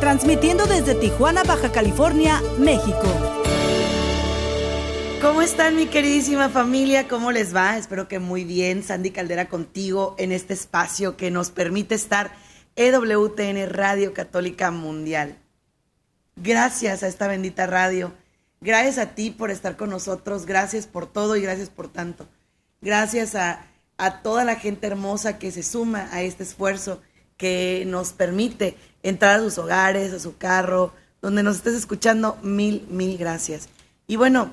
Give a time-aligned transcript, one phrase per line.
[0.00, 3.02] transmitiendo desde Tijuana, Baja California, México.
[5.20, 7.08] ¿Cómo están mi queridísima familia?
[7.08, 7.76] ¿Cómo les va?
[7.76, 8.82] Espero que muy bien.
[8.82, 12.32] Sandy Caldera contigo en este espacio que nos permite estar
[12.76, 15.36] EWTN Radio Católica Mundial.
[16.36, 18.12] Gracias a esta bendita radio.
[18.60, 20.46] Gracias a ti por estar con nosotros.
[20.46, 22.28] Gracias por todo y gracias por tanto.
[22.80, 23.64] Gracias a,
[24.22, 27.02] toda la gente hermosa que se suma a este esfuerzo
[27.38, 30.92] que nos permite entrar a sus hogares, a su carro,
[31.22, 32.36] donde nos estés escuchando.
[32.42, 33.70] Mil, mil gracias.
[34.06, 34.52] Y bueno,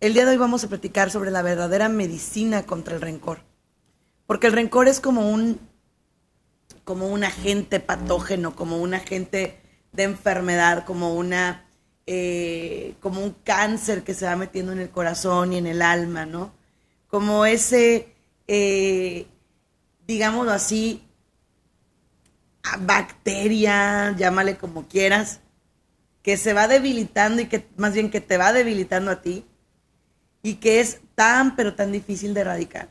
[0.00, 3.38] el día de hoy vamos a platicar sobre la verdadera medicina contra el rencor.
[4.26, 5.58] Porque el rencor es como un,
[6.84, 9.58] como un agente patógeno, como un agente
[9.92, 11.66] de enfermedad, como una,
[12.06, 16.26] eh, como un cáncer que se va metiendo en el corazón y en el alma,
[16.26, 16.52] ¿no?
[17.08, 18.08] Como ese,
[18.48, 19.26] eh,
[20.06, 21.04] digámoslo así,
[22.80, 25.40] bacteria, llámale como quieras,
[26.22, 29.44] que se va debilitando y que más bien que te va debilitando a ti
[30.42, 32.88] y que es tan pero tan difícil de erradicar.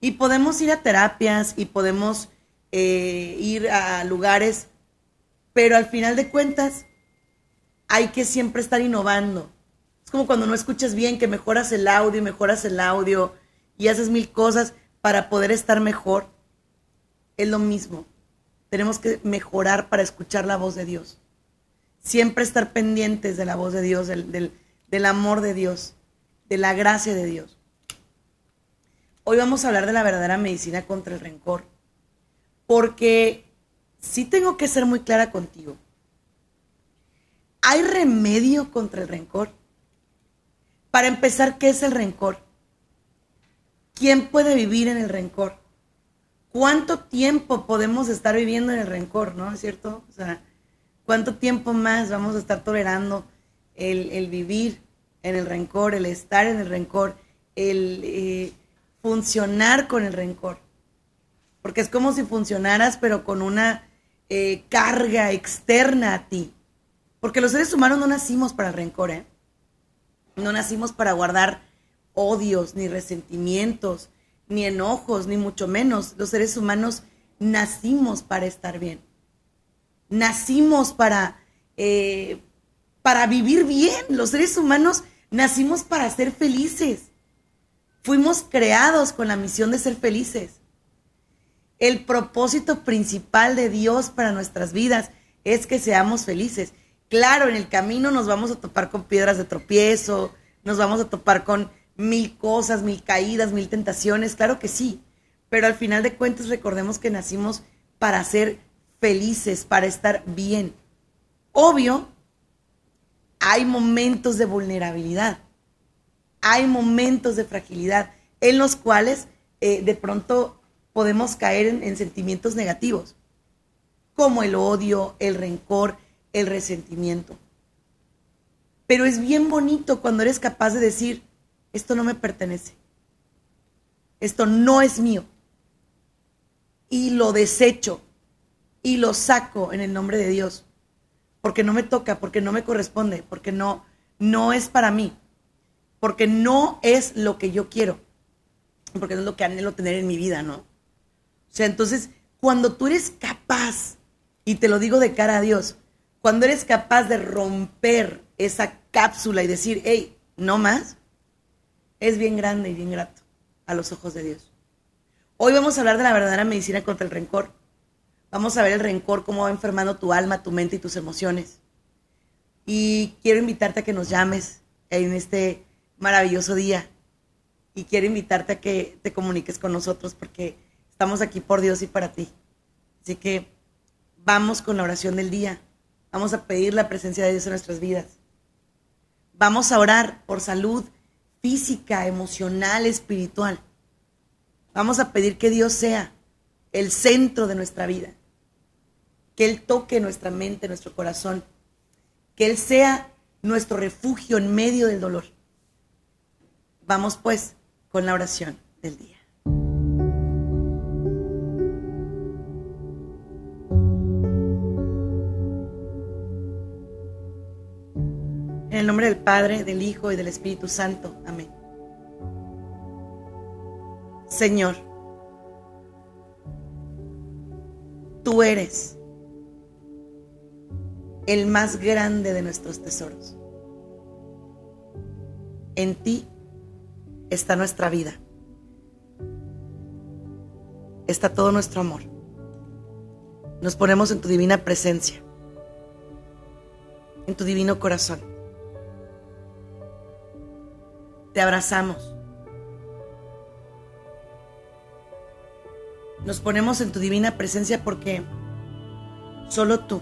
[0.00, 2.28] Y podemos ir a terapias y podemos
[2.72, 4.68] eh, ir a lugares
[5.56, 6.84] pero al final de cuentas
[7.88, 9.50] hay que siempre estar innovando.
[10.04, 13.32] Es como cuando no escuchas bien, que mejoras el audio y mejoras el audio
[13.78, 16.26] y haces mil cosas para poder estar mejor.
[17.38, 18.04] Es lo mismo.
[18.68, 21.18] Tenemos que mejorar para escuchar la voz de Dios.
[22.02, 24.52] Siempre estar pendientes de la voz de Dios, del, del,
[24.88, 25.94] del amor de Dios,
[26.48, 27.56] de la gracia de Dios.
[29.24, 31.64] Hoy vamos a hablar de la verdadera medicina contra el rencor.
[32.66, 33.44] Porque
[33.98, 35.76] sí tengo que ser muy clara contigo.
[37.62, 39.50] ¿Hay remedio contra el rencor?
[40.90, 42.38] Para empezar, ¿qué es el rencor?
[43.94, 45.56] ¿Quién puede vivir en el rencor?
[46.58, 50.02] ¿Cuánto tiempo podemos estar viviendo en el rencor, no es cierto?
[50.08, 50.40] O sea,
[51.04, 53.26] ¿cuánto tiempo más vamos a estar tolerando
[53.74, 54.80] el, vivir
[55.22, 57.14] en el rencor, el estar en el rencor,
[57.56, 58.54] el eh,
[59.02, 60.56] funcionar con el rencor?
[61.60, 63.86] Porque es como si funcionaras, pero con una
[64.30, 66.54] eh, carga externa a ti.
[67.20, 69.26] Porque los seres humanos no nacimos para el rencor, ¿eh?
[70.36, 71.60] No nacimos para guardar
[72.14, 74.08] odios, ni resentimientos,
[74.48, 76.14] ni enojos, ni mucho menos.
[76.16, 77.02] Los seres humanos
[77.38, 79.00] nacimos para estar bien.
[80.08, 81.38] Nacimos para,
[81.76, 82.40] eh,
[83.02, 83.96] para vivir bien.
[84.08, 87.10] Los seres humanos nacimos para ser felices.
[88.02, 90.60] Fuimos creados con la misión de ser felices.
[91.78, 95.10] El propósito principal de Dios para nuestras vidas
[95.44, 96.72] es que seamos felices.
[97.08, 100.34] Claro, en el camino nos vamos a topar con piedras de tropiezo,
[100.64, 105.00] nos vamos a topar con mil cosas, mil caídas, mil tentaciones, claro que sí.
[105.48, 107.62] Pero al final de cuentas recordemos que nacimos
[107.98, 108.58] para ser
[109.00, 110.74] felices, para estar bien.
[111.52, 112.08] Obvio,
[113.40, 115.38] hay momentos de vulnerabilidad,
[116.40, 119.28] hay momentos de fragilidad en los cuales
[119.60, 120.60] eh, de pronto
[120.92, 123.16] podemos caer en, sentimientos negativos,
[124.14, 125.96] como el odio, el rencor,
[126.32, 127.38] el resentimiento.
[128.86, 131.22] Pero es bien bonito cuando eres capaz de decir,
[131.76, 132.74] esto no me pertenece,
[134.20, 135.24] esto no es mío,
[136.88, 138.00] y lo desecho
[138.82, 140.64] y lo saco en el nombre de Dios,
[141.40, 143.84] porque no me toca, porque no me corresponde, porque no,
[144.18, 145.16] no es para mí,
[146.00, 148.00] porque no es lo que yo quiero,
[148.98, 150.56] porque no es lo que anhelo tener en mi vida, ¿no?
[150.56, 150.64] O
[151.56, 153.96] sea, entonces, cuando tú eres capaz,
[154.44, 155.76] y te lo digo de cara a Dios,
[156.20, 160.96] cuando eres capaz de romper esa cápsula y decir, hey, no más,
[162.00, 163.22] es bien grande y bien grato
[163.66, 164.52] a los ojos de Dios.
[165.36, 167.52] Hoy vamos a hablar de la verdadera medicina contra el rencor.
[168.30, 171.58] Vamos a ver el rencor, cómo va enfermando tu alma, tu mente y tus emociones.
[172.64, 175.64] Y quiero invitarte a que nos llames en este
[175.98, 176.88] maravilloso día.
[177.74, 180.56] Y quiero invitarte a que te comuniques con nosotros porque
[180.96, 182.26] Estamos aquí por Dios y para ti.
[183.02, 183.46] Así que
[184.24, 185.60] vamos con la oración del día.
[186.10, 188.06] Vamos a pedir la presencia de Dios en nuestras vidas.
[189.34, 190.86] Vamos a orar por salud
[191.46, 193.60] física, emocional, espiritual.
[194.74, 196.12] Vamos a pedir que Dios sea
[196.72, 198.14] el centro de nuestra vida.
[199.36, 201.44] Que Él toque nuestra mente, nuestro corazón.
[202.34, 203.12] que Él sea
[203.42, 205.24] nuestro refugio en medio del dolor.
[206.84, 207.54] Vamos pues
[207.90, 209.15] con la oración del día.
[218.76, 221.16] En el nombre del Padre, del Hijo y del Espíritu Santo.
[221.24, 221.48] Amén.
[224.28, 224.76] Señor,
[228.22, 228.98] tú eres
[231.26, 233.38] el más grande de nuestros tesoros.
[235.74, 236.28] En ti
[237.30, 238.12] está nuestra vida.
[241.06, 242.02] Está todo nuestro amor.
[243.62, 245.16] Nos ponemos en tu divina presencia,
[247.26, 248.35] en tu divino corazón.
[251.36, 252.14] Te abrazamos.
[256.24, 258.22] Nos ponemos en tu divina presencia porque
[259.50, 260.00] solo tú,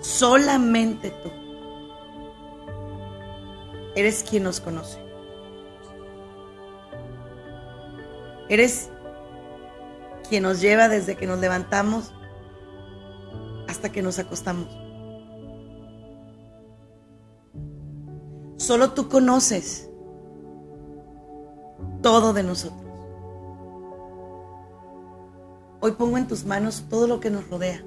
[0.00, 1.30] solamente tú,
[3.94, 5.04] eres quien nos conoce.
[8.48, 8.88] Eres
[10.30, 12.10] quien nos lleva desde que nos levantamos
[13.68, 14.85] hasta que nos acostamos.
[18.66, 19.88] Solo tú conoces
[22.02, 22.82] todo de nosotros.
[25.78, 27.84] Hoy pongo en tus manos todo lo que nos rodea,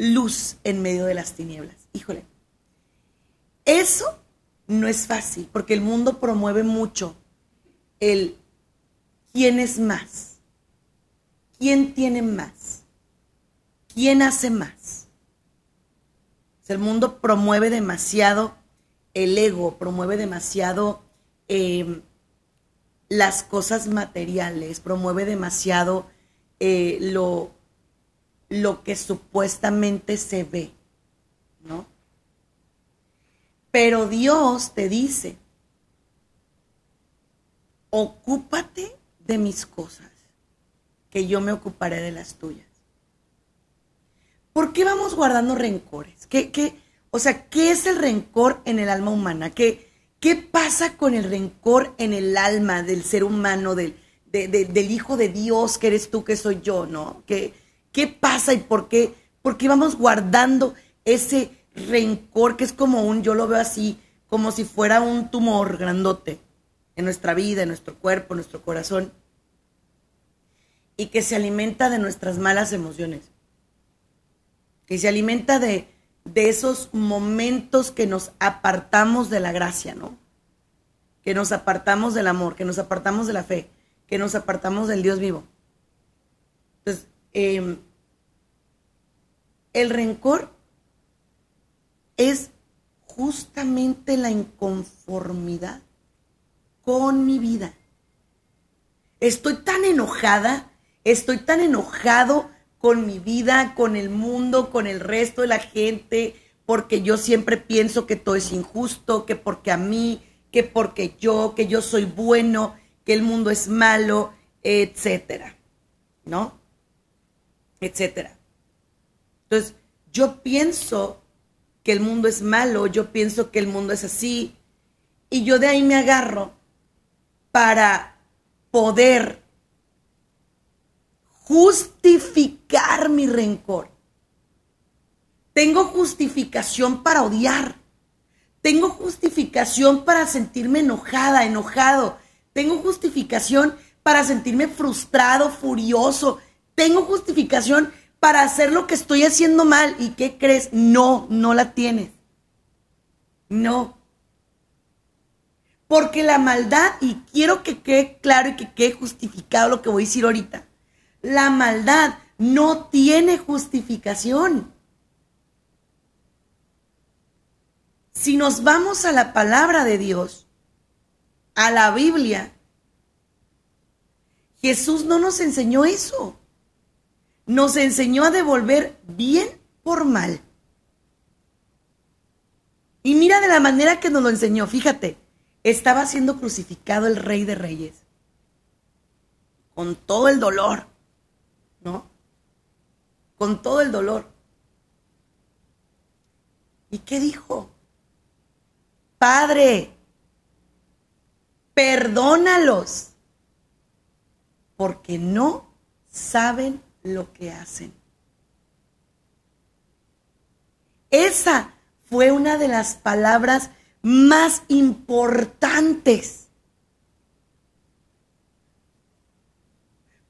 [0.02, 1.76] luz en medio de las tinieblas.
[1.94, 2.26] Híjole,
[3.66, 4.20] eso
[4.68, 7.16] no es fácil porque el mundo promueve mucho
[8.00, 8.38] el
[9.34, 10.38] quién es más,
[11.58, 12.82] quién tiene más
[13.94, 15.08] ¿quién hace más?
[16.68, 18.56] El mundo promueve demasiado
[19.14, 21.02] el ego, promueve demasiado
[21.50, 22.02] em,
[23.10, 26.06] las cosas materiales, promueve demasiado
[26.62, 27.52] eh, lo,
[28.52, 30.72] lo que supuestamente se ve,
[31.62, 31.88] ¿no?
[33.72, 35.38] Pero Dios te dice,
[37.90, 40.12] ocúpate de mis cosas,
[41.10, 42.72] que yo me ocuparé de las tuyas.
[44.54, 46.28] ¿por qué vamos guardando rencores?
[46.28, 46.76] ¿Qué, qué,
[47.10, 49.50] o sea, ¿qué es el rencor en el alma humana?
[49.50, 49.90] ¿Qué,
[50.20, 53.96] qué pasa con el rencor en el alma del ser humano, del,
[54.32, 57.24] del Hijo de Dios que eres tú, que soy yo, ¿no?
[57.26, 57.54] ¿Qué,
[57.92, 60.74] qué pasa y por qué, por qué vamos guardando
[61.06, 65.78] ese rencor que es como un, yo lo veo así, como si fuera un tumor
[65.78, 66.40] grandote
[66.96, 69.12] en nuestra vida, en nuestro cuerpo, en nuestro corazón,
[70.98, 73.32] y que se alimenta de nuestras malas emociones
[74.92, 75.88] que se alimenta de,
[76.36, 80.18] esos momentos que nos apartamos de la gracia, ¿no?
[81.24, 83.70] Que nos apartamos del amor, que nos apartamos de la fe,
[84.06, 85.46] que nos apartamos del Dios vivo.
[87.34, 87.78] Em,
[89.74, 90.52] el rencor
[92.18, 92.52] es
[93.06, 95.82] justamente la inconformidad
[96.84, 97.74] con mi vida.
[99.20, 100.72] Estoy tan enojada,
[101.04, 106.36] estoy tan enojado con mi vida, con el mundo, con el resto de la gente,
[106.66, 111.54] porque yo siempre pienso que todo es injusto, que porque a mí, que porque yo,
[111.56, 114.34] que yo soy bueno, que el mundo es malo,
[114.64, 115.58] etcétera.
[116.26, 116.61] ¿No?
[117.82, 118.38] Etcétera.
[119.44, 119.76] Entonces,
[120.14, 121.22] yo pienso
[121.84, 124.56] que el mundo es malo, yo pienso que el mundo es así,
[125.30, 126.54] y yo de ahí me agarro
[127.52, 128.18] para
[128.70, 129.42] poder
[131.26, 133.90] justificar mi rencor.
[135.54, 137.76] Tengo justificación para odiar.
[138.62, 142.18] Tengo justificación para sentirme enojada, enojado.
[142.54, 146.40] Tengo justificación para sentirme frustrado, furioso.
[146.76, 149.96] Tengo justificación para hacer lo que estoy haciendo mal.
[150.00, 150.70] ¿Y qué crees?
[150.72, 152.12] No, no la tienes.
[153.50, 153.98] No.
[155.88, 160.04] Porque la maldad, y quiero que quede claro y que quede justificado lo que voy
[160.04, 160.66] a decir ahorita,
[161.22, 164.74] la maldad no tiene justificación.
[168.14, 170.48] Si nos vamos a la palabra de Dios,
[171.56, 172.54] a la Biblia,
[174.62, 176.40] Jesús no nos enseñó eso.
[177.52, 179.46] Nos enseñó a devolver bien
[179.84, 180.40] por mal.
[183.04, 185.18] Y mira de la manera que nos lo enseñó, fíjate,
[185.62, 188.04] estaba siendo crucificado el rey de reyes,
[189.76, 190.88] con todo el dolor,
[191.82, 192.06] ¿no?
[193.38, 194.32] Con todo el dolor.
[196.90, 197.70] ¿Y qué dijo?
[199.18, 199.94] Padre,
[201.74, 203.10] perdónalos,
[204.78, 205.76] porque no
[206.08, 207.94] saben lo que hacen.
[211.10, 211.74] Esa
[212.10, 213.70] fue una de las palabras
[214.02, 216.48] más importantes.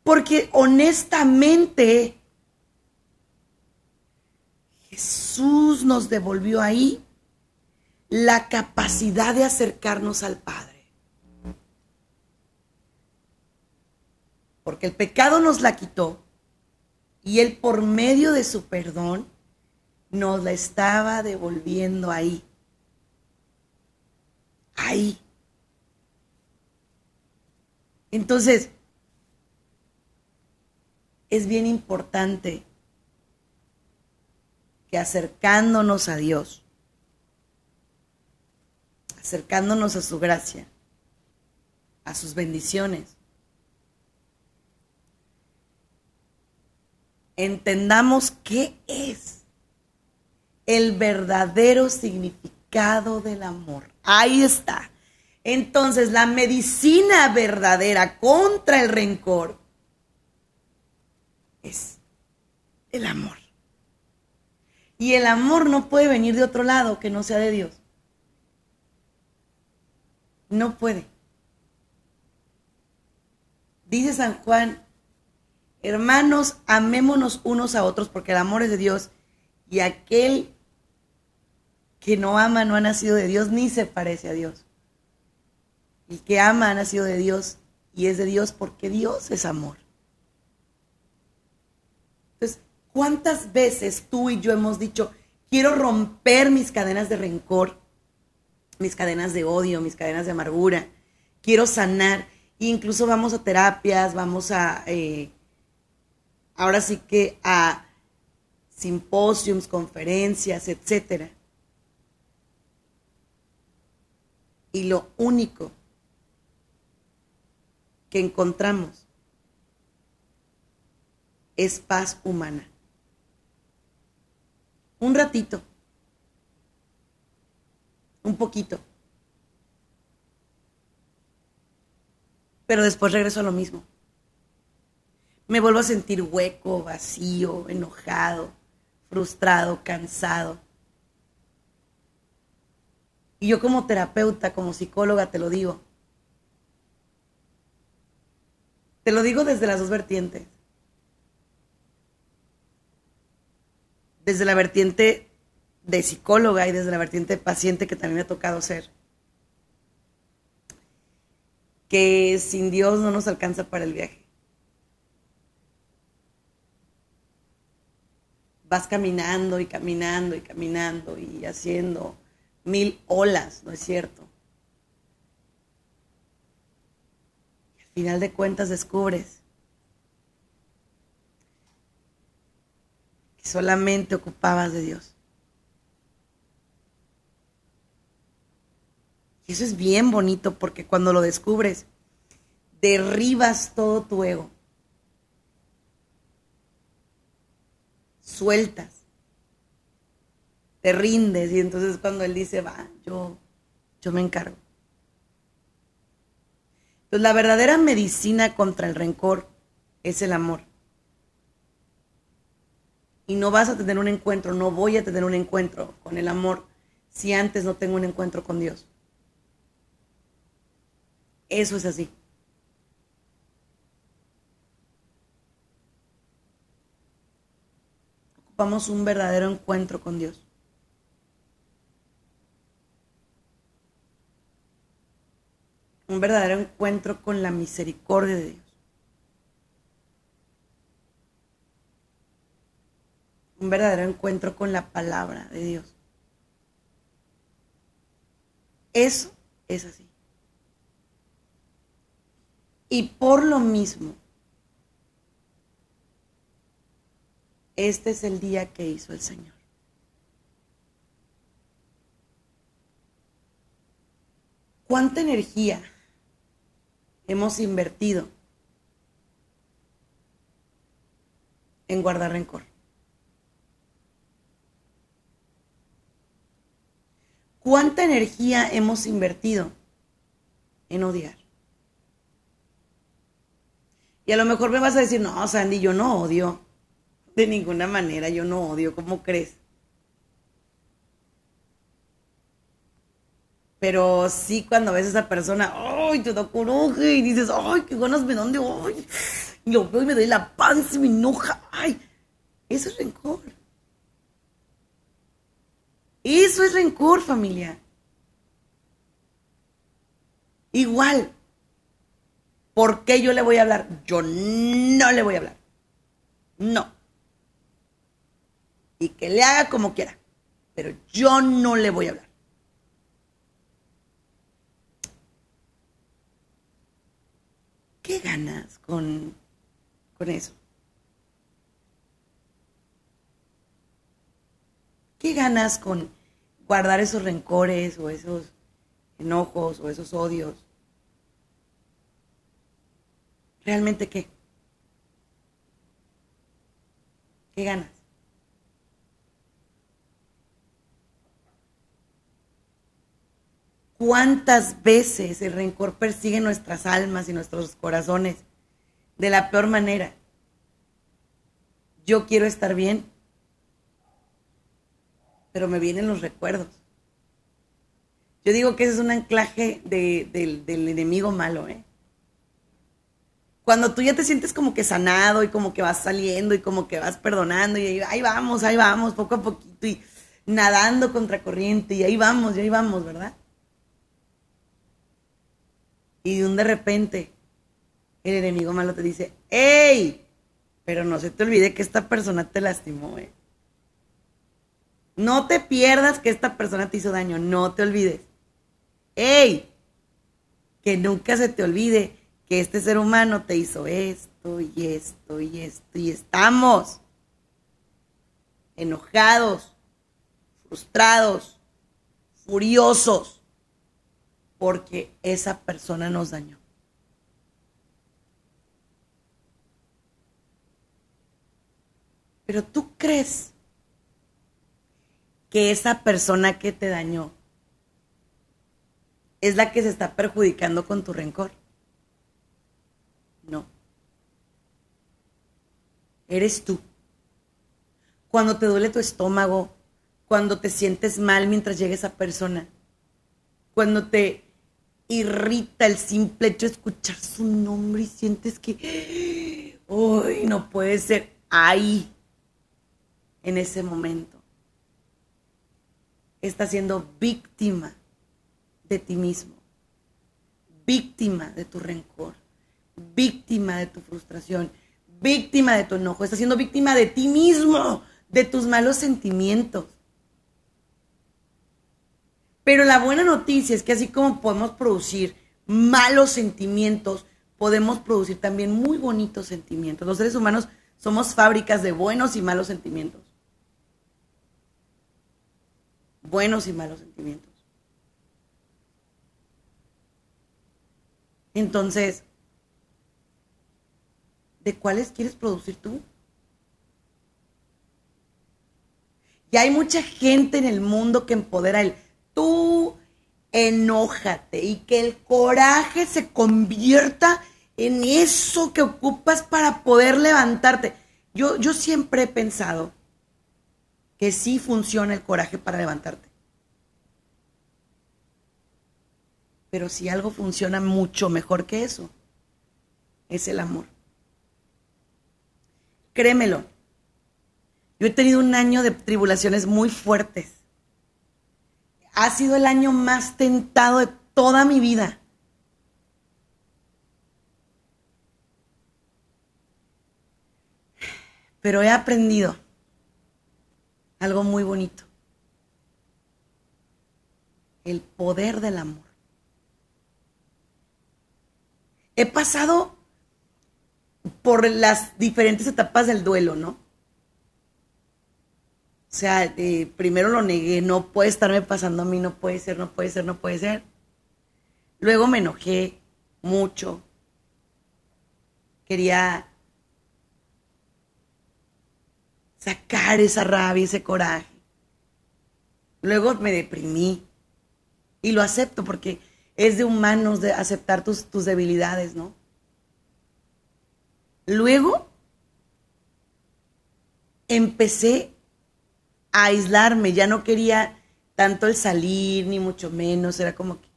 [0.03, 2.17] Porque honestamente
[4.89, 7.03] Jesús nos devolvió ahí
[8.09, 10.85] la capacidad de acercarnos al Padre.
[14.63, 16.21] Porque el pecado nos la quitó
[17.23, 19.27] y Él por medio de su perdón
[20.09, 22.43] nos la estaba devolviendo ahí.
[24.75, 25.19] Ahí.
[28.09, 28.69] Entonces,
[31.29, 32.63] es bien importante
[34.89, 36.63] que acercándonos a Dios,
[39.17, 40.67] acercándonos a su gracia,
[42.03, 43.15] a sus bendiciones,
[47.45, 49.43] entendamos qué es
[50.65, 53.91] el verdadero significado del amor.
[54.03, 54.89] Ahí está.
[55.43, 59.60] Entonces, la medicina verdadera contra el rencor
[61.63, 61.98] es
[62.91, 63.38] el amor.
[64.98, 67.81] Y el amor no puede venir de otro lado que no sea de Dios.
[70.50, 71.07] No puede.
[73.86, 74.86] Dice San Juan,
[75.83, 79.09] hermanos, amémonos unos a otros porque el amor es de Dios
[79.69, 80.53] y aquel
[82.00, 84.65] que no ama no ha nacido de Dios ni se parece a Dios.
[86.09, 87.57] El que ama ha nacido de Dios
[87.93, 89.77] y es de Dios porque Dios es amor.
[92.33, 92.61] Entonces,
[92.91, 95.11] ¿cuántas veces tú y yo hemos dicho,
[95.50, 97.79] quiero romper mis cadenas de rencor,
[98.79, 100.88] mis cadenas de odio, mis cadenas de amargura,
[101.41, 102.27] quiero sanar?
[102.57, 105.31] Incluso vamos a terapias, vamos a, eh,
[106.61, 107.85] ahora sí que a
[108.69, 111.31] simposios, conferencias, etcétera
[114.71, 115.71] Y lo único
[118.11, 119.07] que encontramos
[121.57, 122.65] es paz humana.
[124.99, 125.61] Un ratito,
[128.23, 128.79] un poquito.
[132.65, 133.83] Pero después regreso a lo mismo.
[135.51, 138.53] Me vuelvo a sentir hueco, vacío, enojado,
[139.10, 140.62] frustrado, cansado.
[143.38, 145.81] Y yo como terapeuta, como psicóloga, te lo digo.
[149.03, 150.48] Te lo digo desde las dos vertientes.
[154.24, 155.29] Desde la vertiente
[155.84, 158.89] de psicóloga y desde la vertiente de paciente que también me ha tocado ser.
[161.89, 164.20] Que sin Dios no nos alcanza para el viaje.
[168.71, 172.15] Vas caminando y caminando y caminando y haciendo
[172.63, 174.27] mil olas, ¿no es cierto?
[177.91, 179.41] al final de cuentas descubres
[183.35, 185.13] que solamente ocupabas de Dios.
[189.45, 191.85] Y eso es bien bonito porque cuando lo descubres,
[192.79, 194.49] derribas todo tu ego.
[198.31, 199.01] Sueltas.
[200.81, 203.38] Te rindes y entonces cuando él dice, va, yo,
[204.01, 204.55] yo me encargo.
[207.03, 209.50] Entonces la verdadera medicina contra el rencor
[210.03, 210.61] es el amor.
[213.27, 216.27] Y no vas a tener un encuentro, no voy a tener un encuentro con el
[216.27, 216.65] amor
[217.09, 218.88] si antes no tengo un encuentro con Dios.
[221.50, 222.09] Eso es así.
[228.61, 230.39] Un verdadero encuentro con Dios.
[236.07, 238.75] Un verdadero encuentro con la misericordia de Dios.
[243.59, 245.95] Un verdadero encuentro con la palabra de Dios.
[248.93, 249.31] Eso
[249.67, 250.05] es así.
[252.89, 254.13] Y por lo mismo,
[257.88, 259.53] este es el día que hizo el Señor.
[264.88, 265.81] ¿Cuánta energía
[267.27, 268.27] hemos invertido
[271.88, 272.63] en guardar rencor?
[277.61, 279.71] ¿Cuánta energía hemos invertido
[280.89, 281.38] en odiar?
[284.25, 286.70] Y a lo mejor me vas a decir, no, Sandy, yo no odio.
[287.35, 288.95] De ninguna manera, yo no odio.
[288.95, 289.55] ¿Cómo crees?
[293.79, 296.19] Pero sí, cuando ves a esa persona, ¡ay!
[296.21, 297.81] Te da coraje y dices, ¡ay!
[297.81, 299.07] ¡Qué ganas me dan de hoy!
[299.65, 301.61] Y lo veo y me doy la panza y me enoja.
[301.71, 302.00] ¡Ay!
[302.69, 303.41] Eso es rencor.
[306.23, 307.79] Eso es rencor, familia.
[310.72, 311.33] Igual,
[312.74, 313.87] ¿Por qué yo le voy a hablar?
[314.05, 315.57] Yo no le voy a hablar.
[316.57, 317.00] No.
[319.01, 320.16] Y que le haga como quiera.
[320.75, 322.29] Pero yo no le voy a hablar.
[328.03, 329.33] ¿Qué ganas con,
[330.20, 330.53] con eso?
[335.18, 336.11] ¿Qué ganas con
[336.68, 338.51] guardar esos rencores o esos
[339.18, 340.64] enojos o esos odios?
[343.66, 344.27] ¿Realmente qué?
[347.55, 348.00] ¿Qué ganas?
[354.01, 358.37] ¿Cuántas veces el rencor persigue nuestras almas y nuestros corazones
[359.20, 360.16] de la peor manera?
[362.03, 363.05] Yo quiero estar bien,
[365.51, 366.66] pero me vienen los recuerdos.
[368.44, 371.83] Yo digo que ese es un anclaje del enemigo malo, ¿eh?
[373.64, 376.87] cuando tú ya te sientes como que sanado y como que vas saliendo y como
[376.87, 380.01] que vas perdonando y ahí, vamos, ahí vamos, poco a poquito y
[380.48, 383.35] nadando contra corriente y ahí vamos, y ahí vamos, ¿verdad?
[386.24, 387.31] Y de un de repente
[388.24, 390.25] el enemigo malo te dice, ¡Ey!
[390.86, 393.31] Pero no se te olvide que esta persona te lastimó, ¿eh?
[395.16, 398.22] No te pierdas que esta persona te hizo daño, no te olvides.
[399.16, 399.70] ¡Ey!
[400.81, 402.16] Que nunca se te olvide
[402.48, 407.01] que este ser humano te hizo esto y esto y esto y estamos
[408.75, 409.74] enojados,
[410.68, 411.60] frustrados,
[412.46, 413.40] furiosos,
[414.61, 416.55] porque esa persona nos dañó.
[422.45, 423.53] Pero tú crees
[425.50, 427.31] que esa persona que te dañó
[429.41, 431.51] es la que se está perjudicando con tu rencor.
[433.41, 433.65] No.
[436.27, 436.79] Eres tú.
[438.27, 439.75] Cuando te duele tu estómago,
[440.27, 442.69] cuando te sientes mal mientras llega esa persona,
[443.74, 444.50] cuando te
[445.13, 451.29] irrita el simple hecho de escuchar su nombre y sientes que, uy, no puede ser
[451.50, 452.11] ahí,
[453.43, 454.37] en ese momento.
[456.41, 457.93] Estás siendo víctima
[458.83, 459.55] de ti mismo,
[460.85, 462.41] víctima de tu rencor
[463.15, 464.71] víctima de tu frustración,
[465.21, 469.85] víctima de tu enojo, estás siendo víctima de ti mismo, de tus malos sentimientos.
[472.63, 477.25] Pero la buena noticia es que así como podemos producir malos sentimientos,
[477.57, 480.07] podemos producir también muy bonitos sentimientos.
[480.07, 483.21] Los seres humanos somos fábricas de buenos y malos sentimientos.
[486.31, 487.51] buenos y malos sentimientos.
[491.53, 492.24] Entonces,
[494.63, 496.00] ¿de cuáles quieres producir tú?
[499.51, 501.93] Y hay mucha gente en el mundo que empodera el
[502.33, 502.98] tú
[503.51, 507.41] enójate y que el coraje se convierta
[507.77, 510.94] en eso que ocupas para poder levantarte.
[511.33, 512.94] Yo, yo siempre he pensado
[514.17, 516.29] que sí funciona el coraje para levantarte.
[519.70, 522.09] Pero si algo funciona mucho mejor que eso,
[523.29, 523.85] es el amor.
[526.13, 526.65] Créemelo,
[528.00, 530.60] yo he tenido un año de tribulaciones muy fuertes.
[532.13, 535.19] Ha sido el año más tentado de toda mi vida.
[541.61, 542.55] Pero he aprendido
[544.19, 545.03] algo muy bonito.
[547.83, 549.03] El poder del amor.
[552.15, 552.95] He pasado
[554.41, 556.77] por las diferentes etapas del duelo, ¿no?
[559.11, 562.79] O sea, eh, primero lo negué, no puede estarme pasando a mí, no puede ser,
[562.79, 563.83] no puede ser, no puede ser.
[565.00, 566.00] Luego me enojé
[566.41, 567.03] mucho.
[568.85, 569.47] Quería
[572.57, 574.47] sacar esa rabia, ese coraje.
[576.01, 577.27] Luego me deprimí
[578.21, 579.19] y lo acepto porque
[579.57, 582.33] es de humanos de aceptar tus, tus debilidades, ¿no?
[584.45, 585.09] Luego
[587.50, 588.33] empecé
[589.31, 590.98] aislarme, ya no quería
[591.35, 593.87] tanto el salir, ni mucho menos, era como que...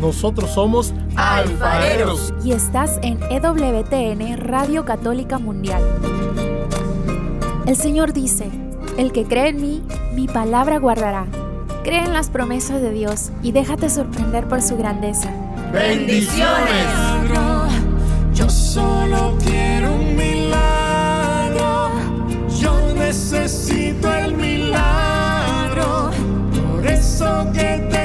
[0.00, 2.32] nosotros somos alfareros.
[2.44, 5.82] Y estás en EWTN Radio Católica Mundial.
[7.66, 8.48] El Señor dice,
[8.96, 9.82] el que cree en mí,
[10.14, 11.26] mi palabra guardará.
[11.84, 15.30] Cree en las promesas de Dios y déjate sorprender por su grandeza.
[15.72, 16.86] Bendiciones.
[18.34, 21.90] Yo solo quiero un milagro.
[22.60, 26.10] Yo necesito el milagro.
[26.72, 27.97] Por eso que te.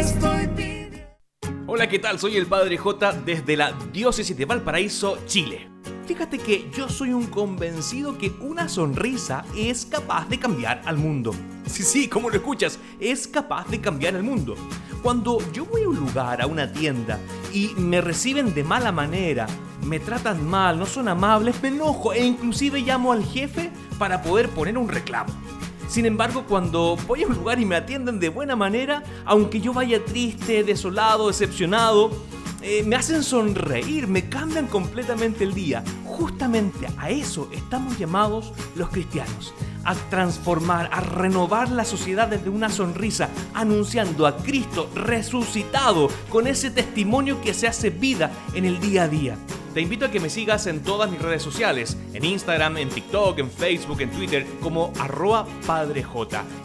[1.84, 2.18] Hola, ¿qué tal?
[2.18, 5.70] Soy el Padre J desde la Diócesis de Valparaíso, Chile.
[6.06, 11.36] Fíjate que yo soy un convencido que una sonrisa es capaz de cambiar al mundo.
[11.66, 14.56] Sí, sí, como lo escuchas, es capaz de cambiar el mundo.
[15.02, 17.20] Cuando yo voy a un lugar, a una tienda,
[17.52, 19.46] y me reciben de mala manera,
[19.86, 24.48] me tratan mal, no son amables, me enojo e inclusive llamo al jefe para poder
[24.48, 25.34] poner un reclamo.
[25.94, 29.74] Sin embargo, cuando voy a un lugar y me atienden de buena manera, aunque yo
[29.74, 32.10] vaya triste, desolado, decepcionado,
[32.64, 35.84] eh, me hacen sonreír, me cambian completamente el día.
[36.04, 39.54] Justamente a eso estamos llamados los cristianos,
[39.84, 46.72] a transformar, a renovar la sociedad desde una sonrisa, anunciando a Cristo resucitado con ese
[46.72, 49.38] testimonio que se hace vida en el día a día.
[49.74, 53.40] Te invito a que me sigas en todas mis redes sociales, en Instagram, en TikTok,
[53.40, 56.06] en Facebook, en Twitter, como arroba padrej.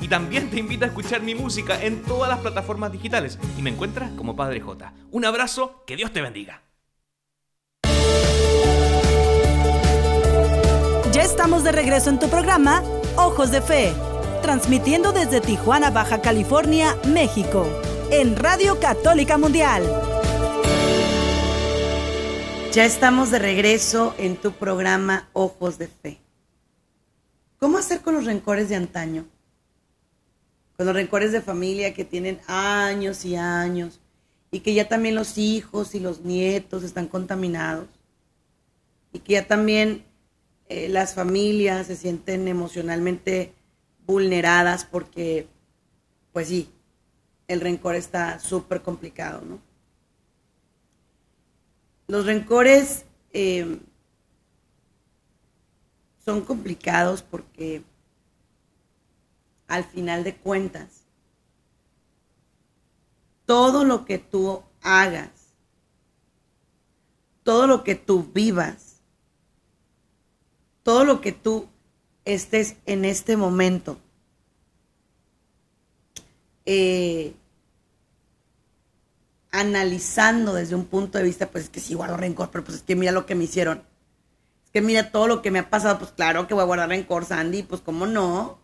[0.02, 3.70] Y también te invito a escuchar mi música en todas las plataformas digitales y me
[3.70, 4.92] encuentras como Padre J.
[5.10, 6.62] Un abrazo, que Dios te bendiga.
[11.12, 12.82] Ya estamos de regreso en tu programa
[13.16, 13.94] Ojos de Fe,
[14.42, 17.66] transmitiendo desde Tijuana, Baja California, México,
[18.10, 20.17] en Radio Católica Mundial.
[22.72, 26.20] Ya estamos de regreso en tu programa Ojos de Fe.
[27.58, 29.26] ¿Cómo hacer con los rencores de antaño?
[30.76, 34.00] Con los rencores de familia que tienen años y años
[34.50, 37.88] y que ya también los hijos y los nietos están contaminados
[39.14, 40.04] y que ya también
[40.68, 43.54] eh, las familias se sienten emocionalmente
[44.06, 45.48] vulneradas porque,
[46.34, 46.70] pues sí,
[47.48, 49.67] el rencor está súper complicado, ¿no?
[52.08, 53.78] Los rencores eh,
[56.24, 57.84] son complicados porque
[59.66, 61.04] al final de cuentas,
[63.44, 65.30] todo lo que tú hagas,
[67.44, 69.02] todo lo que tú vivas,
[70.82, 71.68] todo lo que tú
[72.24, 73.98] estés en este momento
[76.70, 77.34] eh,
[79.50, 82.82] analizando desde un punto de vista, pues es que sí guardo rencor, pero pues es
[82.82, 83.82] que mira lo que me hicieron.
[84.64, 86.88] Es que mira todo lo que me ha pasado, pues claro que voy a guardar
[86.90, 88.58] rencor, Sandy, pues cómo no.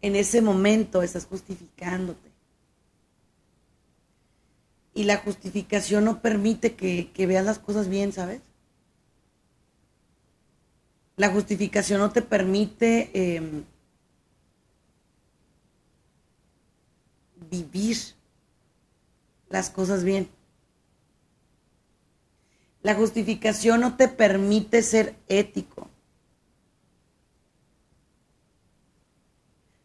[0.00, 2.30] En ese momento estás justificándote.
[4.94, 8.42] Y la justificación no permite que, veas las cosas bien, ¿sabes?
[11.16, 13.64] La justificación no te permite em,
[17.50, 17.96] vivir
[19.52, 20.28] las cosas bien.
[22.82, 25.88] La justificación no te permite ser ético.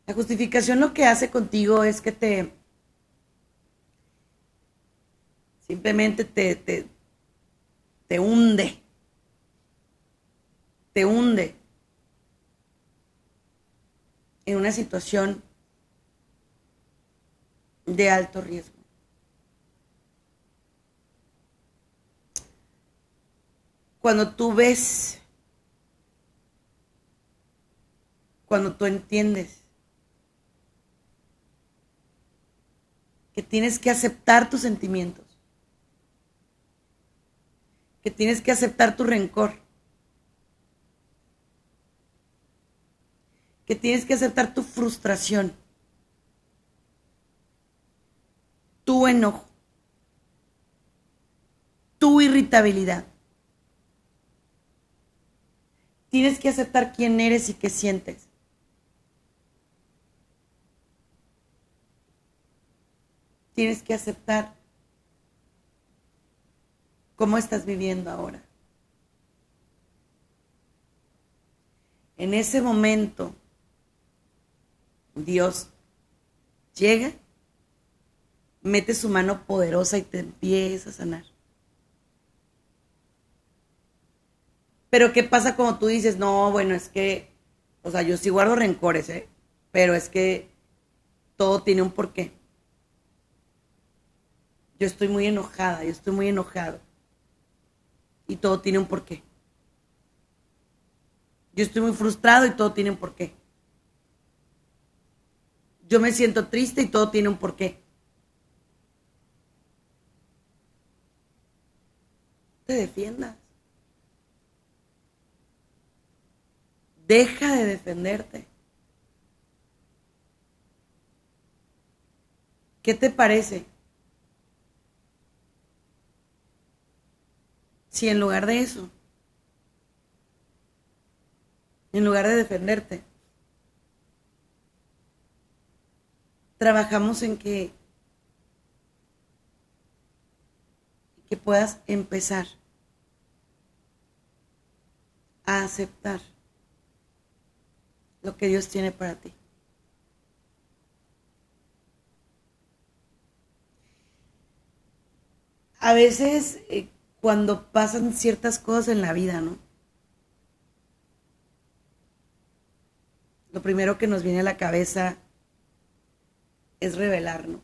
[0.08, 2.54] La justificación lo que hace contigo es que te
[5.68, 6.88] simplemente te, te,
[8.08, 8.82] te hunde.
[10.94, 11.56] Te hunde
[14.46, 15.44] en una situación
[17.86, 18.77] de alto riesgo.
[24.00, 25.20] Cuando tú ves,
[28.46, 29.62] cuando tú entiendes
[33.34, 35.26] que tienes que aceptar tus sentimientos,
[38.02, 39.54] que tienes que aceptar tu rencor,
[43.66, 45.54] que tienes que aceptar tu frustración,
[48.86, 49.46] tu enojo,
[52.00, 53.06] tu irritabilidad.
[56.10, 58.28] Tienes que aceptar quién eres y qué sientes.
[63.54, 64.54] Tienes que aceptar
[67.16, 68.42] cómo estás viviendo ahora.
[72.18, 73.36] En ese momento,
[75.16, 75.70] Dios
[76.76, 77.12] llega,
[78.62, 81.37] mete su mano poderosa y te empieza a sanar.
[84.90, 87.30] Pero ¿qué pasa cuando tú dices, no, bueno, es que,
[87.84, 89.28] o sea, yo sí guardo rencores, ¿eh?
[89.72, 90.50] Pero es que
[91.36, 92.32] todo tiene un porqué.
[94.80, 96.80] Yo estoy muy enojada, yo estoy muy enojado.
[98.28, 99.24] Y todo tiene un porqué.
[101.54, 103.34] Yo estoy muy frustrado y todo tiene un porqué.
[105.90, 107.82] Yo me siento triste y todo tiene un porqué.
[112.66, 113.36] Te defiendas.
[117.08, 118.46] Deja de defenderte.
[122.82, 123.66] ¿Qué te parece?
[127.90, 128.90] Si en lugar de eso,
[131.94, 133.02] en lugar de defenderte,
[136.58, 137.72] trabajamos en que,
[141.30, 142.48] que puedas empezar
[145.46, 146.20] a aceptar
[148.28, 149.34] lo que Dios tiene para ti.
[155.80, 156.90] A veces eh,
[157.22, 159.58] cuando pasan ciertas cosas en la vida, ¿no?
[163.54, 165.16] Lo primero que nos viene a la cabeza
[166.82, 167.62] es rebelarnos,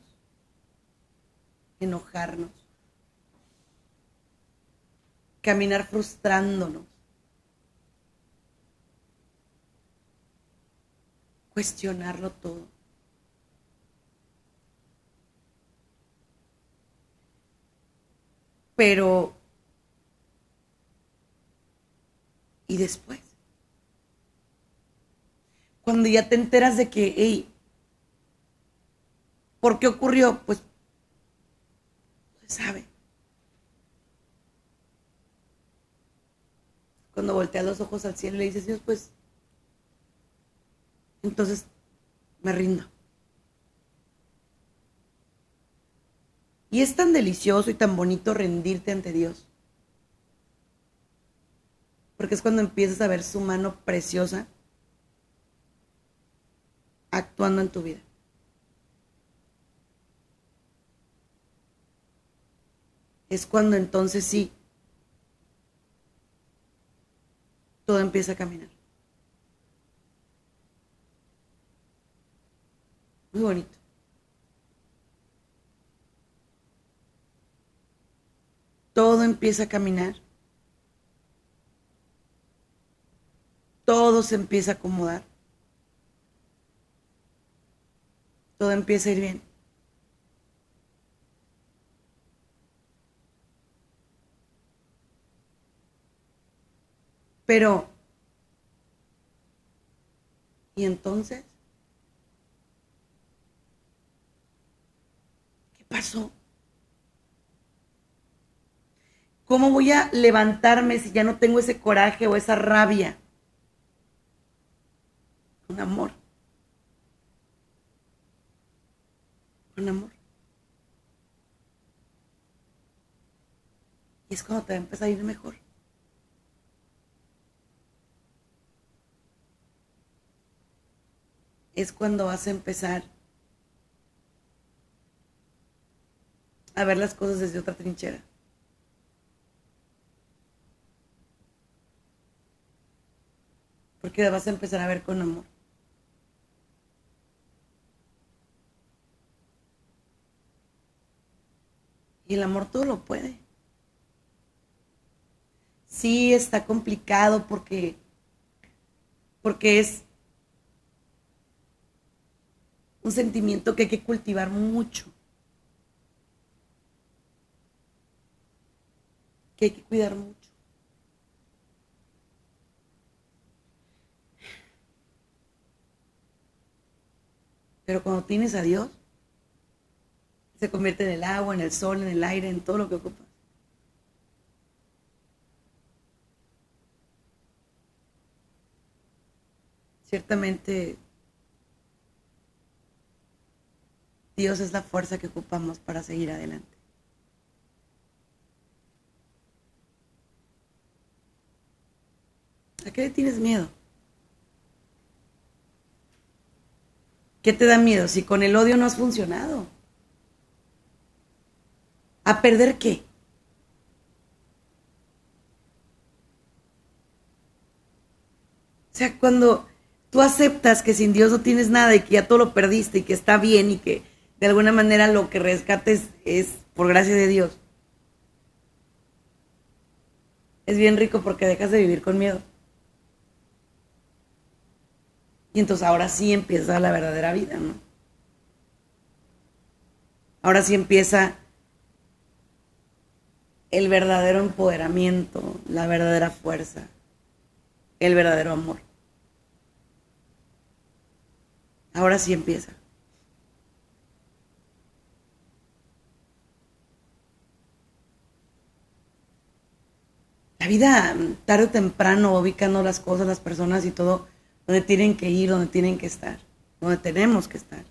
[1.81, 2.51] enojarnos,
[5.41, 6.92] caminar frustrándonos.
[11.53, 12.67] Cuestionarlo todo.
[18.75, 19.33] Pero,
[22.67, 23.19] ¿y después?
[25.83, 27.47] Cuando ya te enteras de que, hey,
[29.59, 30.41] ¿por qué ocurrió?
[30.45, 30.63] Pues,
[32.41, 32.85] se sabe.
[37.13, 39.11] Cuando volteas los ojos al cielo y le dices, Dios, pues,
[41.23, 41.65] entonces
[42.41, 42.85] me rindo.
[46.69, 49.47] Y es tan delicioso y tan bonito rendirte ante Dios.
[52.17, 54.47] Porque es cuando empiezas a ver su mano preciosa
[57.11, 58.01] actuando en tu vida.
[63.27, 64.53] Es cuando entonces sí,
[67.85, 68.72] todo empieza a caminar.
[73.33, 73.77] Muy bonito.
[78.93, 80.15] Todo empieza a caminar.
[83.85, 85.23] Todo se empieza a acomodar.
[88.63, 89.41] todo empieza a ir bien.
[97.45, 97.87] Pero,
[100.75, 101.43] ¿y entonces?
[105.77, 106.31] ¿Qué pasó?
[109.45, 113.19] ¿Cómo voy a levantarme si ya no tengo ese coraje o esa rabia?
[115.67, 116.11] Con amor.
[119.75, 120.09] Con amor.
[124.29, 125.55] Y es cuando te va a empezar a ir mejor.
[131.75, 133.12] Es cuando vas a empezar
[136.75, 138.23] a ver las cosas desde otra trinchera.
[144.01, 145.45] Porque vas a empezar a ver con amor.
[152.27, 153.39] Y el amor todo lo puede.
[155.87, 157.95] Sí está complicado porque
[159.41, 160.03] porque es
[163.03, 165.12] un sentimiento que hay que cultivar mucho.
[169.63, 170.49] Que hay que cuidar mucho.
[177.85, 178.89] Pero cuando tienes a Dios,
[180.59, 182.95] se convierte en el agua, en el sol, en el aire, en todo lo que
[182.95, 183.25] ocupas.
[190.09, 190.97] Ciertamente,
[194.35, 196.72] Dios es la fuerza que ocupamos para seguir adelante.
[202.85, 203.69] ¿A qué le tienes miedo?
[207.41, 209.67] ¿Qué te da miedo si con el odio no has funcionado?
[212.23, 213.03] ¿A perder qué?
[218.93, 219.67] O sea, cuando
[220.09, 223.01] tú aceptas que sin Dios no tienes nada y que ya todo lo perdiste y
[223.01, 224.03] que está bien y que
[224.39, 227.57] de alguna manera lo que rescates es por gracia de Dios.
[230.65, 232.41] Es bien rico porque dejas de vivir con miedo.
[235.53, 237.75] Y entonces ahora sí empieza la verdadera vida, ¿no?
[240.41, 241.35] Ahora sí empieza
[243.71, 246.87] el verdadero empoderamiento, la verdadera fuerza,
[247.99, 248.79] el verdadero amor.
[251.93, 252.73] Ahora sí empieza.
[260.59, 264.27] La vida, tarde o temprano, ubicando las cosas, las personas y todo,
[264.65, 266.39] donde tienen que ir, donde tienen que estar,
[266.79, 267.83] donde tenemos que estar.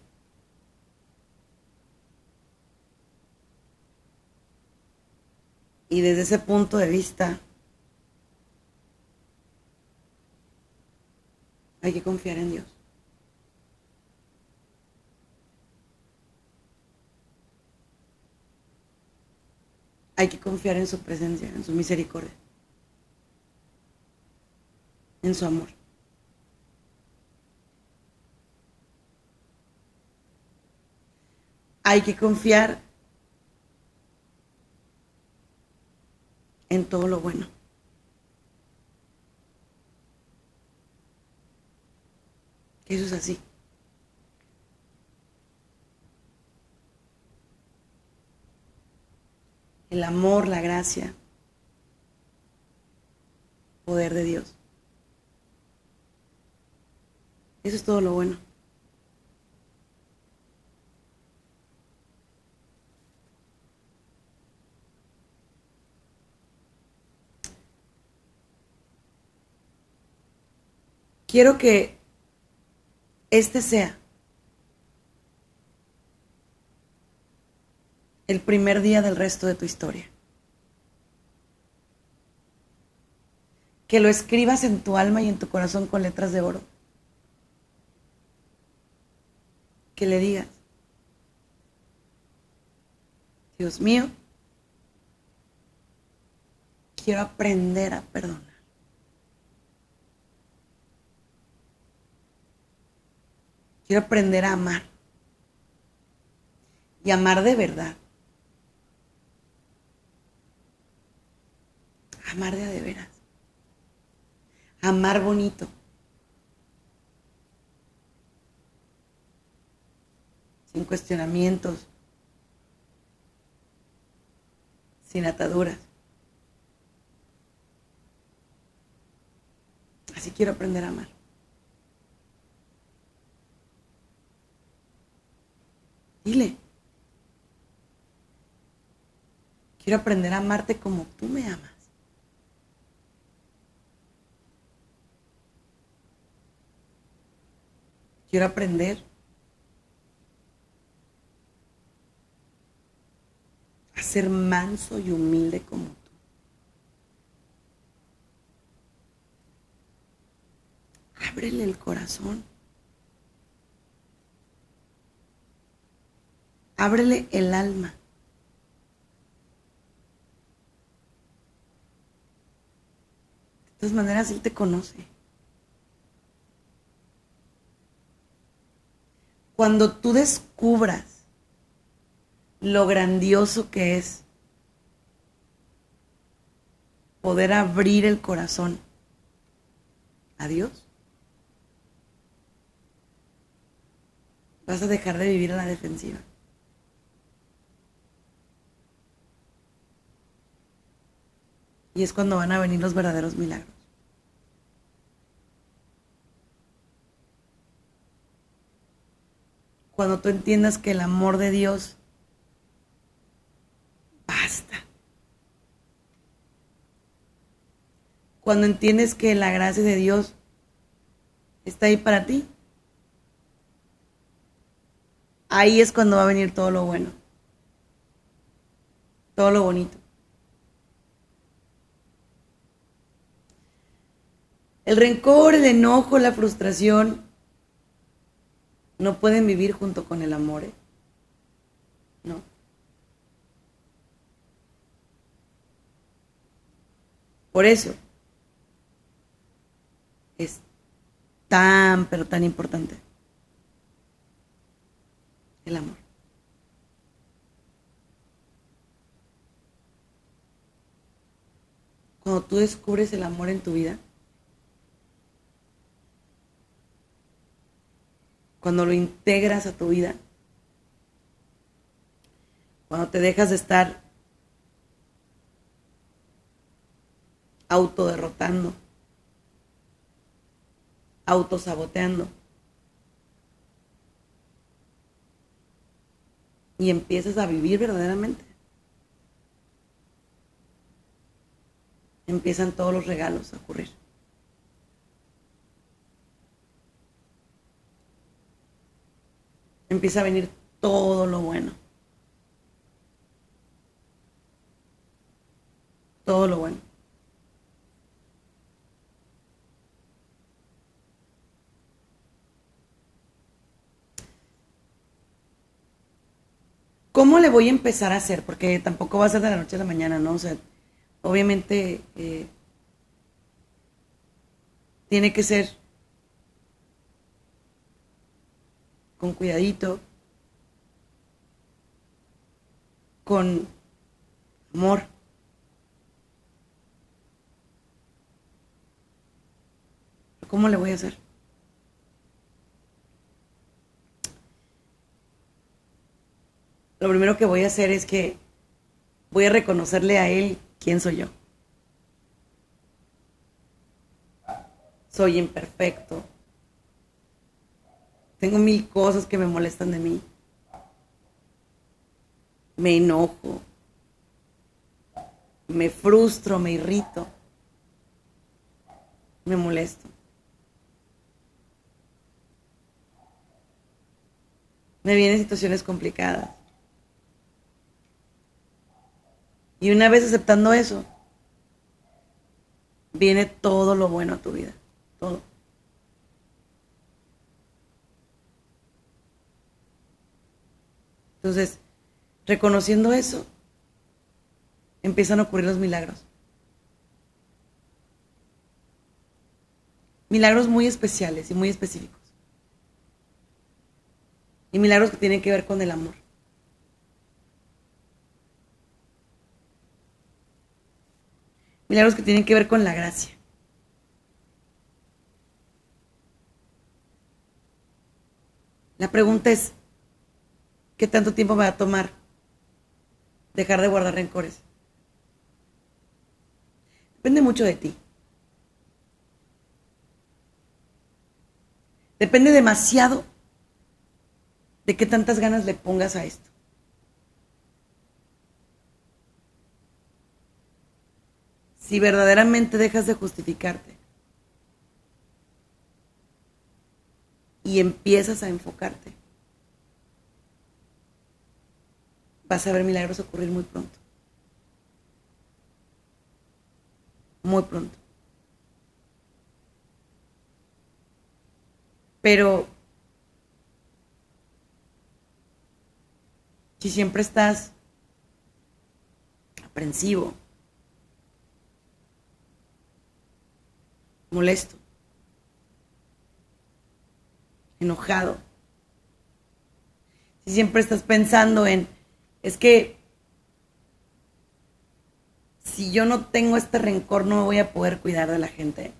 [5.88, 7.38] Y desde ese punto de vista,
[11.82, 12.64] hay que confiar en Dios.
[20.16, 22.32] Hay que confiar en su presencia, en su misericordia,
[25.20, 25.81] en su amor.
[31.82, 32.80] Hay que confiar
[36.68, 37.46] en todo lo bueno.
[42.86, 43.38] Eso es así.
[49.90, 51.14] El amor, la gracia,
[53.84, 54.54] poder de Dios.
[57.62, 58.51] Eso es todo lo bueno.
[71.32, 71.96] Quiero que
[73.30, 73.98] este sea
[78.26, 80.10] el primer día del resto de tu historia.
[83.88, 86.60] Que lo escribas en tu alma y en tu corazón con letras de oro.
[89.94, 90.46] Que le digas,
[93.58, 94.10] Dios mío,
[97.02, 98.51] quiero aprender a perdonar.
[103.92, 104.82] Quiero aprender a amar.
[107.04, 107.94] Y amar de verdad.
[112.30, 113.08] Amar de a veras.
[114.80, 115.68] Amar bonito.
[120.72, 121.86] sin cuestionamientos,
[125.06, 125.76] sin ataduras.
[130.16, 131.11] Así quiero aprender a amar.
[136.24, 136.56] Dile.
[139.82, 141.70] Quiero aprender a amarte como tú me amas.
[148.30, 149.02] Quiero aprender
[153.94, 156.10] a ser manso y humilde como tú.
[161.28, 162.51] Ábrele el corazón.
[166.76, 167.94] Ábrele el alma.
[173.82, 174.94] De todas maneras, Él te conoce.
[179.56, 181.24] Cuando tú descubras
[182.60, 184.22] lo grandioso que es
[187.20, 188.78] poder abrir el corazón
[190.38, 190.84] a Dios,
[194.66, 196.18] vas a dejar de vivir a la defensiva.
[201.94, 203.68] Y es cuando van a venir los verdaderos milagros.
[209.92, 211.96] Cuando tú entiendas que el amor de Dios
[214.26, 214.84] basta.
[218.40, 220.34] Cuando entiendes que la gracia de Dios
[221.64, 222.48] está ahí para ti.
[225.48, 227.10] Ahí es cuando va a venir todo lo bueno.
[229.34, 230.01] Todo lo bonito.
[234.84, 237.22] El rencor, el enojo, la frustración
[238.98, 240.64] no pueden vivir junto con el amor.
[240.64, 240.72] ¿eh?
[242.24, 242.40] No.
[247.52, 247.94] Por eso
[250.38, 250.60] es
[251.48, 252.96] tan, pero tan importante
[255.64, 255.96] el amor.
[262.22, 263.98] Cuando tú descubres el amor en tu vida,
[268.62, 270.14] cuando lo integras a tu vida,
[272.86, 274.00] cuando te dejas de estar
[277.68, 278.72] autoderrotando,
[281.26, 282.28] autosaboteando.
[286.78, 288.44] Y empiezas a vivir verdaderamente.
[292.28, 294.01] Empiezan todos los regalos a ocurrir.
[300.02, 300.48] Empieza a venir
[300.80, 301.70] todo lo bueno.
[306.24, 306.76] Todo lo bueno.
[317.12, 318.42] ¿Cómo le voy a empezar a hacer?
[318.42, 320.32] Porque tampoco va a ser de la noche a la mañana, ¿no?
[320.32, 320.56] O sea,
[321.22, 322.48] obviamente eh,
[325.08, 325.81] tiene que ser
[329.22, 330.00] con cuidadito,
[333.22, 333.68] con
[334.74, 335.04] amor.
[340.48, 341.16] ¿Cómo le voy a hacer?
[346.98, 348.36] Lo primero que voy a hacer es que
[349.30, 351.26] voy a reconocerle a él quién soy yo.
[355.10, 356.24] Soy imperfecto,
[358.42, 360.20] tengo mil cosas que me molestan de mí.
[362.76, 363.62] Me enojo.
[365.68, 367.28] Me frustro, me irrito.
[369.44, 370.08] Me molesto.
[375.04, 376.50] Me vienen situaciones complicadas.
[379.78, 381.04] Y una vez aceptando eso,
[383.12, 384.72] viene todo lo bueno a tu vida.
[385.20, 385.51] Todo.
[391.42, 391.80] Entonces,
[392.46, 393.44] reconociendo eso,
[395.02, 396.24] empiezan a ocurrir los milagros.
[400.28, 402.20] Milagros muy especiales y muy específicos.
[404.70, 406.14] Y milagros que tienen que ver con el amor.
[411.88, 413.34] Milagros que tienen que ver con la gracia.
[418.96, 419.72] La pregunta es,
[421.02, 422.10] ¿Qué tanto tiempo me va a tomar
[423.54, 424.60] dejar de guardar rencores?
[427.16, 427.92] Depende mucho de ti.
[432.20, 433.24] Depende demasiado
[434.86, 436.48] de qué tantas ganas le pongas a esto.
[441.80, 443.96] Si verdaderamente dejas de justificarte
[447.64, 449.21] y empiezas a enfocarte,
[452.52, 453.98] vas a ver milagros ocurrir muy pronto.
[457.42, 457.96] Muy pronto.
[462.20, 462.68] Pero
[466.78, 467.72] si siempre estás
[469.64, 470.34] aprensivo,
[474.30, 474.76] molesto,
[477.80, 478.36] enojado,
[480.44, 481.88] si siempre estás pensando en,
[482.42, 482.96] es que
[485.64, 488.92] si yo no tengo este rencor no voy a poder cuidar de la gente.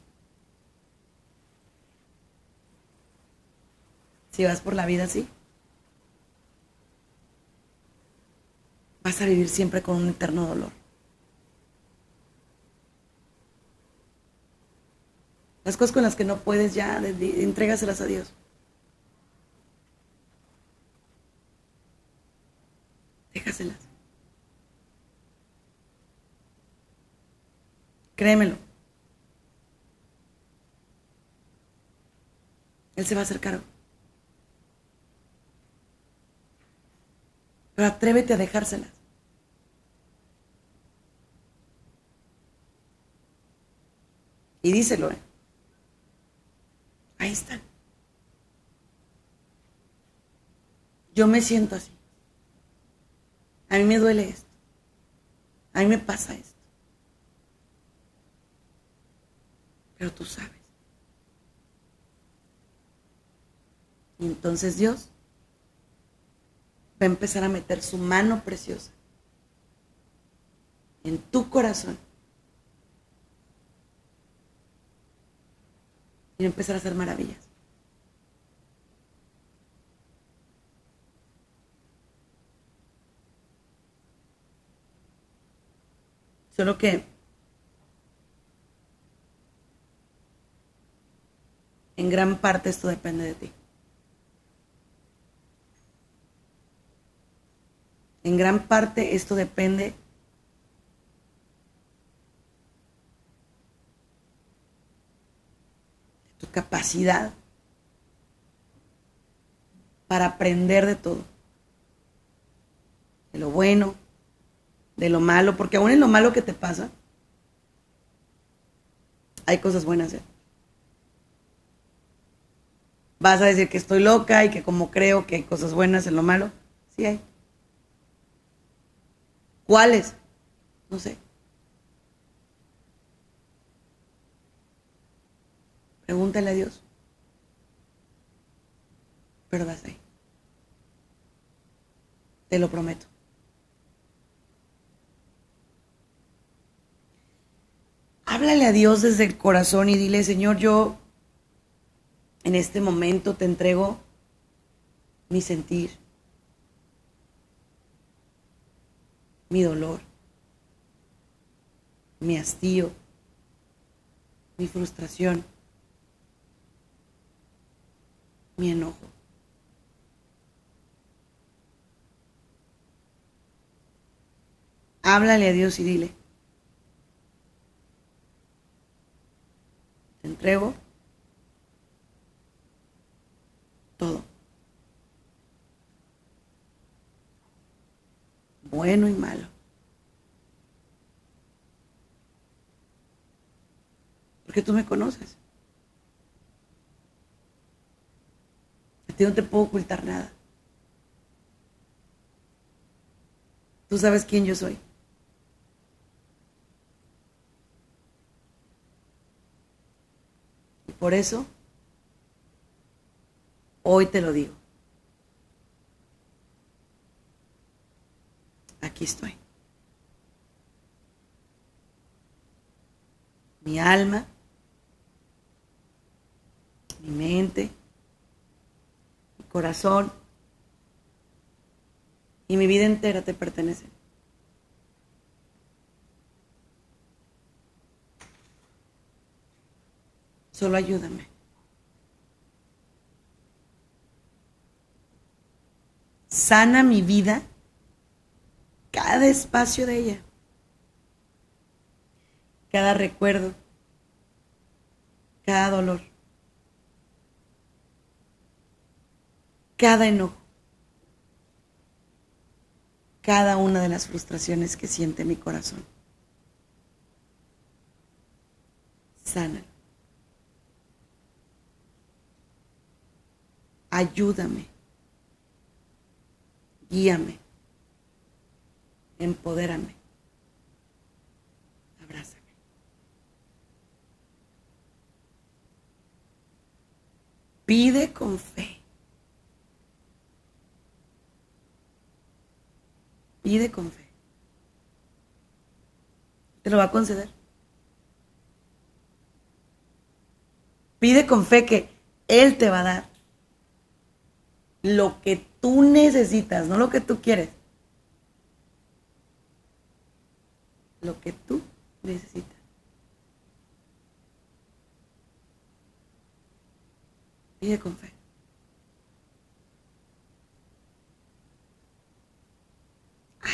[4.30, 5.28] Si vas por la vida así,
[9.03, 10.70] vas a vivir siempre con un eterno dolor.
[15.64, 18.32] Las cosas con las que no puedes ya, entrégaselas a Dios.
[23.43, 23.76] Déjaselas.
[28.14, 28.57] Créemelo.
[32.95, 33.64] Él se va a hacer cargo.
[37.74, 38.90] Pero atrévete a dejárselas.
[44.62, 45.18] Y díselo, ¿eh?
[47.18, 47.61] Ahí están.
[51.12, 51.90] Yo me siento así.
[53.73, 54.47] A mí me duele esto.
[55.73, 56.61] A mí me pasa esto.
[59.97, 60.61] Pero tú sabes.
[64.18, 65.09] Y entonces Dios
[67.01, 68.91] va a empezar a meter su mano preciosa
[71.03, 71.97] en tu corazón.
[76.37, 77.51] Y empezar a hacer maravillas.
[86.57, 87.05] Solo que
[91.96, 93.53] en gran parte esto depende de ti.
[98.24, 99.94] En gran parte esto depende de
[106.38, 107.32] tu capacidad
[110.07, 111.24] para aprender de todo.
[113.32, 113.94] De lo bueno,
[115.03, 116.88] de lo malo, porque aún en lo malo que te pasa,
[119.46, 120.14] hay cosas buenas.
[120.14, 120.20] ¿eh?
[123.18, 126.14] Vas a decir que estoy loca y que como creo que hay cosas buenas en
[126.14, 126.53] lo malo,
[126.94, 127.20] sí hay.
[129.64, 130.14] ¿Cuáles?
[130.88, 131.16] No sé.
[136.07, 136.80] Pregúntale a Dios.
[139.50, 139.98] Pero vas ahí.
[142.48, 143.12] Te lo prometo.
[148.25, 150.97] Háblale a Dios desde el corazón y dile, Señor, yo
[152.45, 153.99] en este momento te entrego
[155.29, 155.91] mi sentir,
[159.49, 160.01] mi dolor,
[162.20, 162.91] mi hastío,
[164.57, 165.45] mi frustración,
[168.57, 168.97] mi enojo.
[175.03, 176.22] Háblale a Dios y dile,
[180.23, 180.75] entrego
[183.97, 184.33] todo.
[188.73, 189.47] bueno y malo.
[194.47, 195.37] Porque tú me conoces.
[199.09, 200.33] A ti no te puedo ocultar nada.
[203.89, 204.79] Tú sabes quién yo soy.
[211.03, 211.44] Por eso,
[213.82, 214.55] hoy te lo digo.
[218.80, 219.34] aquí estoy.
[223.62, 224.26] Mi alma,
[227.00, 227.68] mi mente,
[229.38, 230.12] mi corazón,
[232.46, 233.86] y mi vida entera te pertenece.
[240.63, 241.27] Solo ayúdame.
[246.29, 247.43] Sana mi vida,
[248.93, 250.23] cada espacio de ella,
[252.71, 253.53] cada recuerdo,
[255.45, 256.01] cada dolor,
[259.77, 260.37] cada enojo,
[263.21, 265.85] cada una de las frustraciones que siente mi corazón.
[269.25, 269.72] Sana.
[273.93, 274.64] Ayúdame.
[276.88, 277.38] Guíame.
[279.18, 279.95] Empodérame.
[282.03, 282.40] Abrázame.
[287.66, 288.80] Pide con fe.
[293.43, 294.09] Pide con fe.
[296.62, 297.28] Te lo va a conceder.
[300.99, 301.90] Pide con fe que
[302.26, 303.12] Él te va a dar
[304.83, 307.49] lo que tú necesitas, no lo que tú quieres.
[311.01, 311.62] Lo que tú
[312.03, 312.59] necesitas.
[317.61, 318.12] Pide con fe.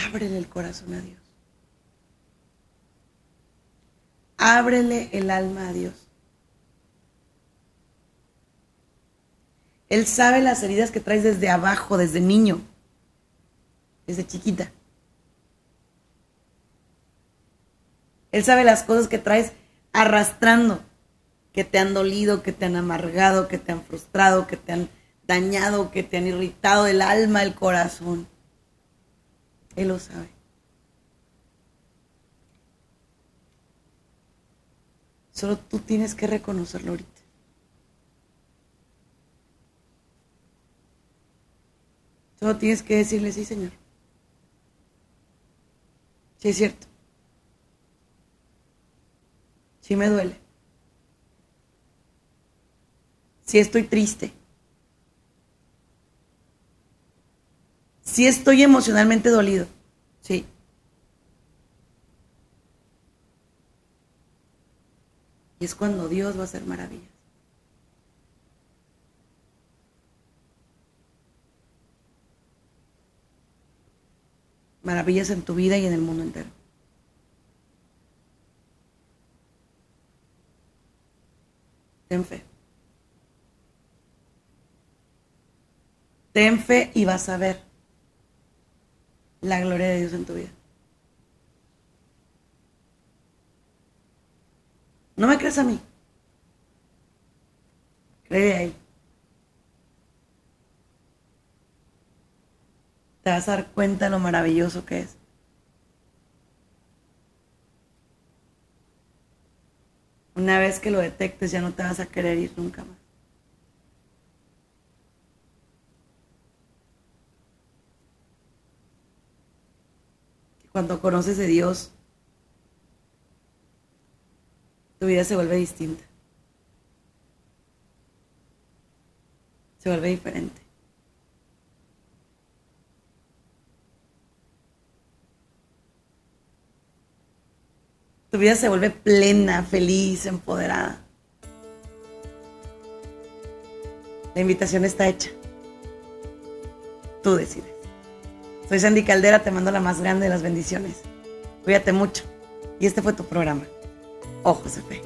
[0.06, 1.20] Ábrele el corazón a Dios.
[4.38, 6.07] Ábrele el alma a Dios.
[9.88, 12.60] Él sabe las heridas que traes desde abajo, desde niño,
[14.06, 14.70] desde chiquita.
[18.32, 19.52] Él sabe las cosas que traes
[19.92, 20.82] arrastrando,
[21.52, 24.90] que te han dolido, que te han amargado, que te han frustrado, que te han
[25.26, 28.28] dañado, que te han irritado el alma, el corazón.
[29.76, 30.28] Él lo sabe.
[35.32, 37.17] Solo tú tienes que reconocerlo ahorita.
[42.38, 43.72] Solo tienes que decirle, sí, Señor.
[46.38, 46.86] Sí, es cierto.
[49.80, 50.36] Sí me duele.
[53.44, 54.32] Sí estoy triste.
[58.02, 59.66] Sí estoy emocionalmente dolido.
[60.20, 60.44] Sí.
[65.60, 67.07] Y es cuando Dios va a hacer maravillas.
[74.88, 76.48] Maravillas en tu vida y en el mundo entero.
[82.08, 82.42] Ten fe.
[86.32, 87.60] Ten fe y vas a ver
[89.42, 90.48] la gloria de Dios en tu vida.
[95.16, 95.78] No me crees a mí.
[98.26, 98.74] Cree a Él.
[103.28, 105.18] Te vas a dar cuenta de lo maravilloso que es.
[110.34, 112.96] Una vez que lo detectes ya no te vas a querer ir nunca más.
[120.72, 121.90] Cuando conoces de Dios,
[124.98, 126.02] tu vida se vuelve distinta.
[129.80, 130.67] Se vuelve diferente.
[138.30, 141.00] Tu vida se vuelve plena, feliz, empoderada.
[144.34, 145.30] La invitación está hecha.
[147.22, 147.70] Tú decides.
[148.68, 150.98] Soy Sandy Caldera, te mando la más grande de las bendiciones.
[151.64, 152.24] Cuídate mucho.
[152.78, 153.62] Y este fue tu programa.
[154.42, 155.02] Ojos de Fe.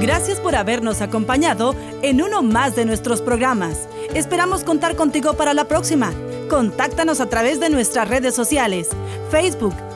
[0.00, 3.88] Gracias por habernos acompañado en uno más de nuestros programas.
[4.14, 6.12] Esperamos contar contigo para la próxima.
[6.48, 8.88] Contáctanos a través de nuestras redes sociales,
[9.30, 9.74] Facebook,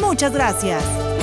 [0.00, 1.13] Muchas gracias.